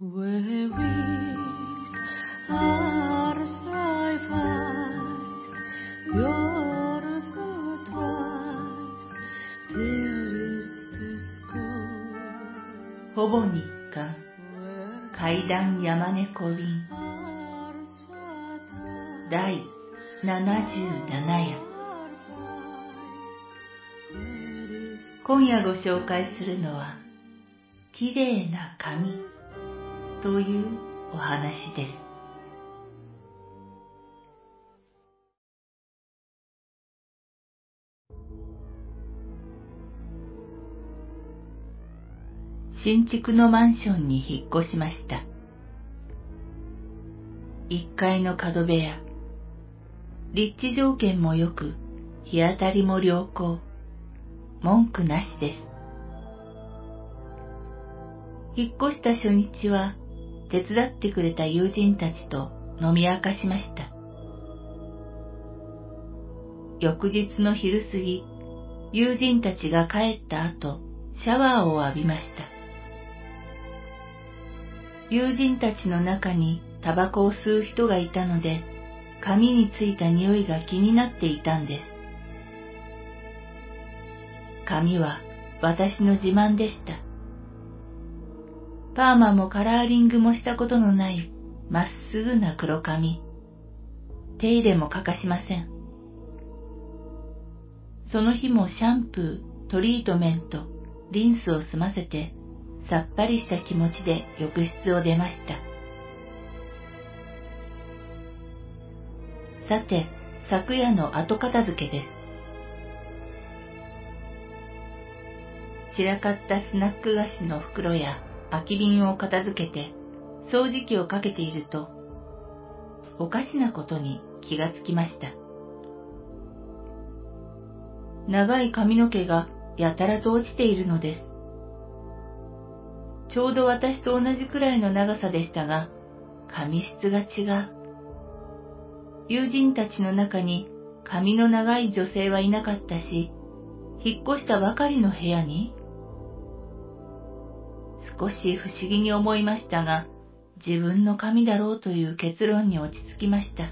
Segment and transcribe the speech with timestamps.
[0.00, 0.22] ほぼ
[13.42, 13.50] 日
[13.92, 14.14] 課
[15.18, 16.86] 階段山猫便
[19.28, 19.60] 第
[20.22, 21.58] 77夜
[25.24, 26.94] 今夜ご紹介するのは
[27.92, 29.18] 「きれいな髪」。
[30.22, 30.66] という
[31.14, 32.08] お話です。
[42.82, 45.22] 新築のマンションに引っ越しました。
[47.70, 49.00] 1階の角部屋。
[50.32, 51.74] 立地条件も良く
[52.24, 53.60] 日当たりも良好。
[54.62, 55.68] 文句なしです。
[58.56, 59.94] 引っ越した初日は
[60.50, 63.90] 手伝ってくれた友人たちと飲み明かしました。
[66.80, 68.22] 翌日の昼過ぎ、
[68.92, 70.80] 友人たちが帰った後、
[71.24, 72.44] シャワーを浴びました。
[75.10, 78.60] 友人たちの中にタバコを吸う人がいたので、
[79.20, 81.82] 髪についた匂いが気になっていたんです。
[84.66, 85.18] 髪は
[85.60, 87.07] 私の自慢でした。
[88.98, 91.30] パーマもカラーリングもしたことのない
[91.70, 93.22] まっすぐな黒髪。
[94.40, 95.68] 手入れも欠かしません。
[98.10, 100.66] その日もシャンプー、トリートメント、
[101.12, 102.34] リンスを済ませて、
[102.90, 105.54] さっぱりした気持ちで浴室を出ました。
[109.68, 110.08] さて、
[110.50, 112.02] 昨夜の後片付けで
[115.92, 115.96] す。
[115.96, 119.92] 散らかったスナック菓子の袋や空き瓶を片付けて
[120.52, 121.88] 掃除機をかけていると、
[123.18, 125.32] おかしなことに気がつきました。
[128.28, 131.28] 長い髪の毛がやたらと落ちているのです。
[133.32, 135.88] ちょうど私と同じくらいの長さでしたが、
[136.48, 137.78] 髪質が違う。
[139.28, 140.68] 友人たちの中に
[141.04, 143.30] 髪の長い女性はいなかったし、
[144.02, 145.74] 引っ越したばかりの部屋に
[148.18, 150.06] 少し不思議に思いましたが、
[150.66, 153.70] 自分の髪だろうという結論に落ち着きました。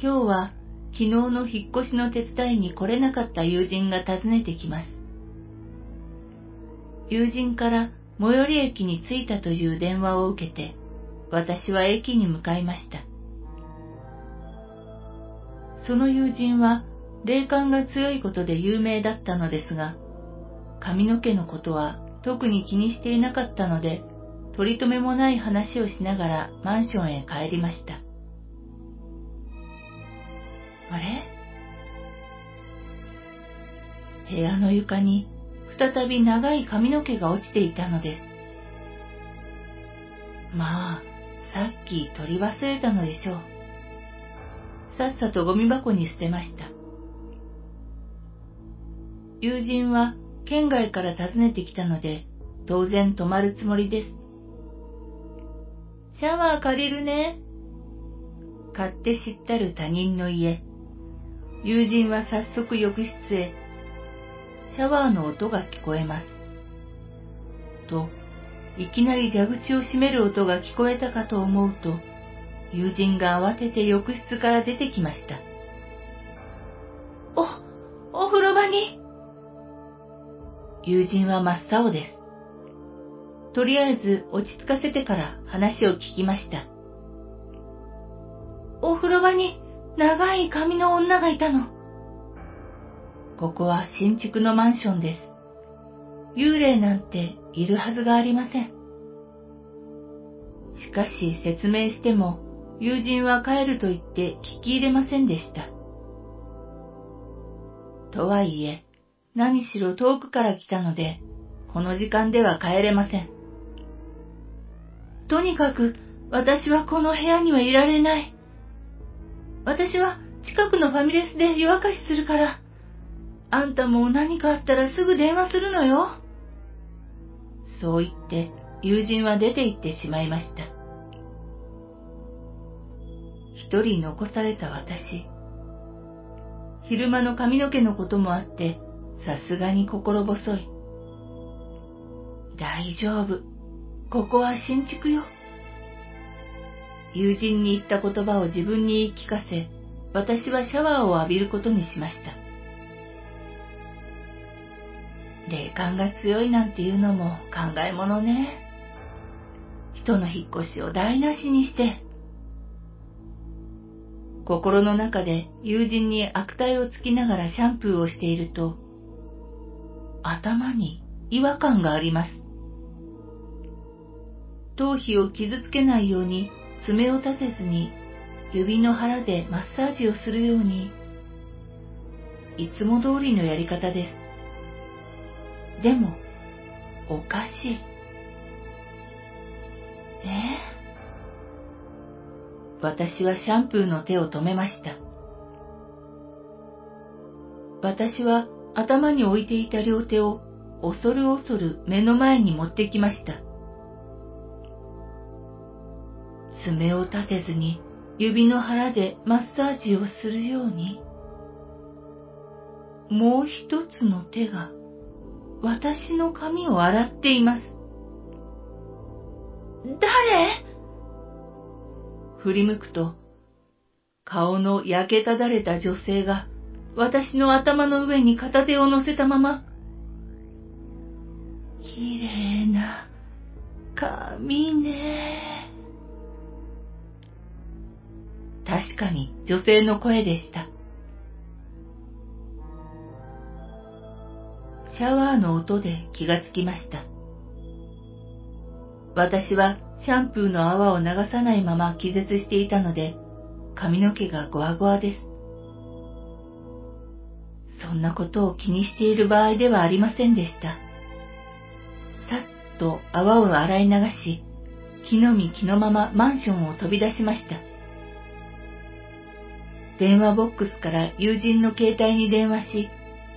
[0.00, 0.52] 今日は
[0.92, 4.88] 昨日の引っ越しの手伝いに来れなかった友人が訪ねてきます。
[7.10, 10.74] 友人から最寄り駅に着いたという電話を受けて、
[11.30, 13.04] 私は駅に向かいました。
[15.86, 16.84] その友人は
[17.24, 19.96] 霊感が強いことで有名だったのですが、
[20.84, 24.02] 髪の毛のことは特に気にしていなかったので、
[24.56, 28.00] 取り留めもない話をしながらマンションへ帰りました。
[30.90, 31.22] あれ？
[34.28, 35.28] 部屋の床に
[35.78, 38.22] 再び長い髪の毛が落ちていたのです。
[40.56, 41.02] まあ、
[41.54, 43.36] さっき取り忘れたのでしょう。
[44.98, 46.64] さっさとゴミ箱に捨てました。
[49.40, 50.14] 友人は
[50.52, 52.26] 県外から訪ねてきたので、
[52.66, 54.08] 当然泊まるつもりです。
[56.20, 57.38] シャワー借りるね。
[58.74, 60.62] 買って知ったる他人の家。
[61.64, 63.54] 友人は早速浴室へ。
[64.76, 66.26] シャワーの音が聞こえます。
[67.88, 68.10] と、
[68.76, 71.94] いきなり蛇口を閉める音が聞こえたかと思うと、
[72.74, 75.38] 友人が慌てて浴室から出てきました。
[77.36, 79.01] お、お風呂場に
[80.84, 82.18] 友人は真っ青です。
[83.54, 86.66] とりあえず落ち着かせてから話を聞きました。
[88.80, 89.60] お風呂場に
[89.96, 91.66] 長い髪の女がいたの。
[93.38, 95.20] ここは新築のマンションです。
[96.36, 98.72] 幽霊なんているはずがありません。
[100.74, 102.40] しかし説明しても
[102.80, 105.68] 友人は帰ると言って聞き入れませんでした。
[108.10, 108.84] とはいえ、
[109.34, 111.20] 何しろ遠くから来たので、
[111.72, 113.30] この時間では帰れません。
[115.28, 115.96] とにかく、
[116.30, 118.34] 私はこの部屋にはいられない。
[119.64, 122.60] 私は近くのファミレスで湯沸かしするから、
[123.50, 126.18] あんたも何かあったらすぐ電話するのよ。
[127.80, 128.50] そう言って
[128.82, 130.64] 友人は出て行ってしまいました。
[133.54, 135.26] 一人残された私。
[136.84, 138.78] 昼間の髪の毛のこともあって、
[139.24, 140.68] さすがに心細い。
[142.58, 143.40] 大丈夫。
[144.10, 145.22] ここは新築よ。
[147.14, 149.68] 友人に言った言葉を自分に言い聞かせ、
[150.12, 152.42] 私はシャワーを浴びることにしました。
[155.50, 158.58] 霊感が強いなんていうのも考え物ね。
[159.94, 162.02] 人の引っ越しを台無しにして。
[164.44, 168.76] 心の中で友人に悪態をつきながらシャンプーをしていると、
[170.22, 172.30] 頭に違和感があります。
[174.76, 176.50] 頭皮を傷つけないように
[176.86, 177.92] 爪を立てずに
[178.52, 180.90] 指の腹でマッサージをするように、
[182.58, 184.06] いつも通りのやり方で
[185.78, 185.82] す。
[185.82, 186.14] でも、
[187.08, 187.78] おかしい。
[190.24, 190.72] え
[192.82, 194.98] 私はシャンプーの手を止めました。
[197.80, 200.40] 私は頭に置いていた両手を
[200.82, 203.40] 恐る恐る目の前に持ってきました。
[206.64, 207.80] 爪を立てずに
[208.18, 211.00] 指の腹でマッサージをするように、
[213.10, 214.70] もう一つの手が
[215.62, 217.68] 私の髪を洗っています。
[219.84, 220.64] 誰？
[222.38, 223.14] 振り向くと、
[224.24, 226.48] 顔の焼けただれた女性が
[226.94, 229.64] 私の頭の上に片手を乗せたまま、
[231.80, 233.08] 綺麗な
[233.94, 235.70] 髪ね。
[238.66, 240.68] 確かに女性の声でした。
[244.96, 247.04] シャワーの音で気がつきました。
[249.14, 253.14] 私はシャンプーの泡を流さないまま気絶していたので、
[253.74, 255.31] 髪の毛がゴワゴワです。
[257.92, 260.68] そんなことを気にしている場合ではありませんでした。
[260.70, 260.76] さ
[262.38, 263.90] っと泡を洗い流
[264.24, 264.42] し、
[265.04, 267.56] 気の身気のままマンションを飛び出しました。
[269.98, 272.88] 電話ボックスから友人の携帯に電話し、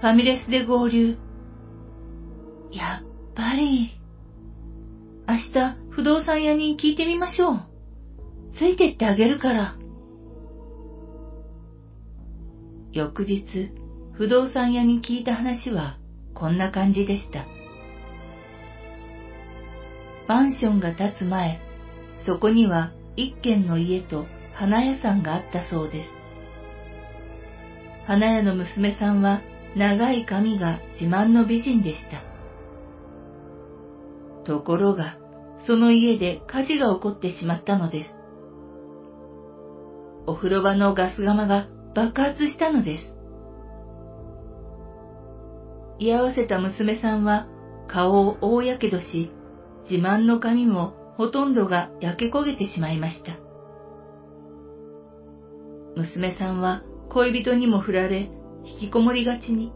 [0.00, 1.16] ファミレスで合流。
[2.70, 3.90] やっぱり、
[5.26, 7.62] 明日不動産屋に聞いてみましょう。
[8.56, 9.74] ついてってあげるから。
[12.92, 13.83] 翌日、
[14.16, 15.98] 不動産屋に聞いた話は
[16.34, 17.46] こんな感じでした。
[20.28, 21.60] マンションが建つ前、
[22.24, 26.10] そこには一軒の家と花屋さんがあったそうです。
[28.06, 29.40] 花屋の娘さんは
[29.76, 32.22] 長い髪が自慢の美人でした。
[34.44, 35.18] ところが、
[35.66, 38.10] その家で火事が起こってしまったのです。
[40.26, 43.13] お風呂場のガス釜が爆発したのです。
[45.98, 47.46] 居合わせた娘さんは
[47.88, 49.30] 顔を大やけどし、
[49.88, 53.38] 自慢の髪もほとんどが焼け焦げてしまいました。
[55.96, 58.30] 娘さんは恋人にも振られ、
[58.64, 59.72] 引きこもりがちに。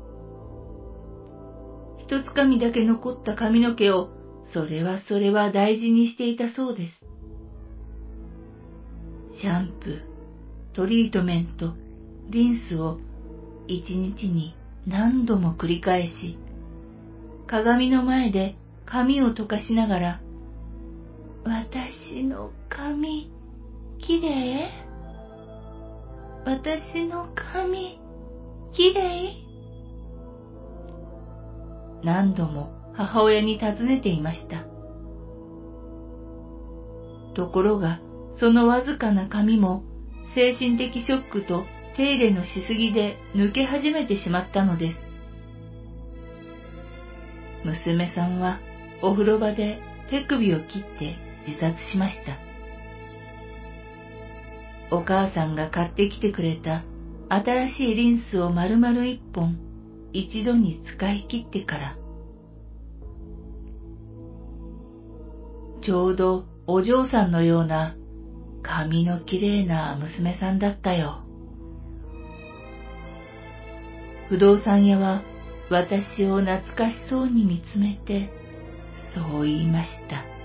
[1.98, 4.08] 一つかみだけ残った髪の毛を、
[4.52, 7.00] それはそれは大事にしていたそうです。
[9.40, 11.74] シャンプー、トリートメント、
[12.30, 12.98] リンスを
[13.68, 14.56] 一日に
[14.88, 16.38] 何度も繰り返し、
[17.46, 18.56] 鏡の前で
[18.86, 20.20] 髪を溶かしながら、
[21.44, 23.30] 私の髪、
[23.98, 24.88] きれい
[26.46, 28.00] 私の髪、
[28.72, 29.46] きれい
[32.02, 34.64] 何度も母親に尋ねていました。
[37.34, 38.00] ところが、
[38.40, 39.84] そのわずかな髪も
[40.34, 41.64] 精神的ショックと
[41.98, 44.98] 手入れのしすぎで抜け始めてしまったのです。
[47.64, 48.60] 娘さんは
[49.02, 52.36] お風呂場で手首を切って自殺しました。
[54.96, 56.84] お母さんが買ってきてくれた
[57.28, 59.58] 新しいリンスを丸々一本
[60.12, 61.96] 一度に使い切ってから、
[65.82, 67.96] ちょうどお嬢さんのような
[68.62, 71.24] 髪のきれいな娘さんだったよ。
[74.28, 75.22] 不動産屋は
[75.70, 78.30] 私を懐かしそうに見つめて、
[79.14, 80.37] そう言いました。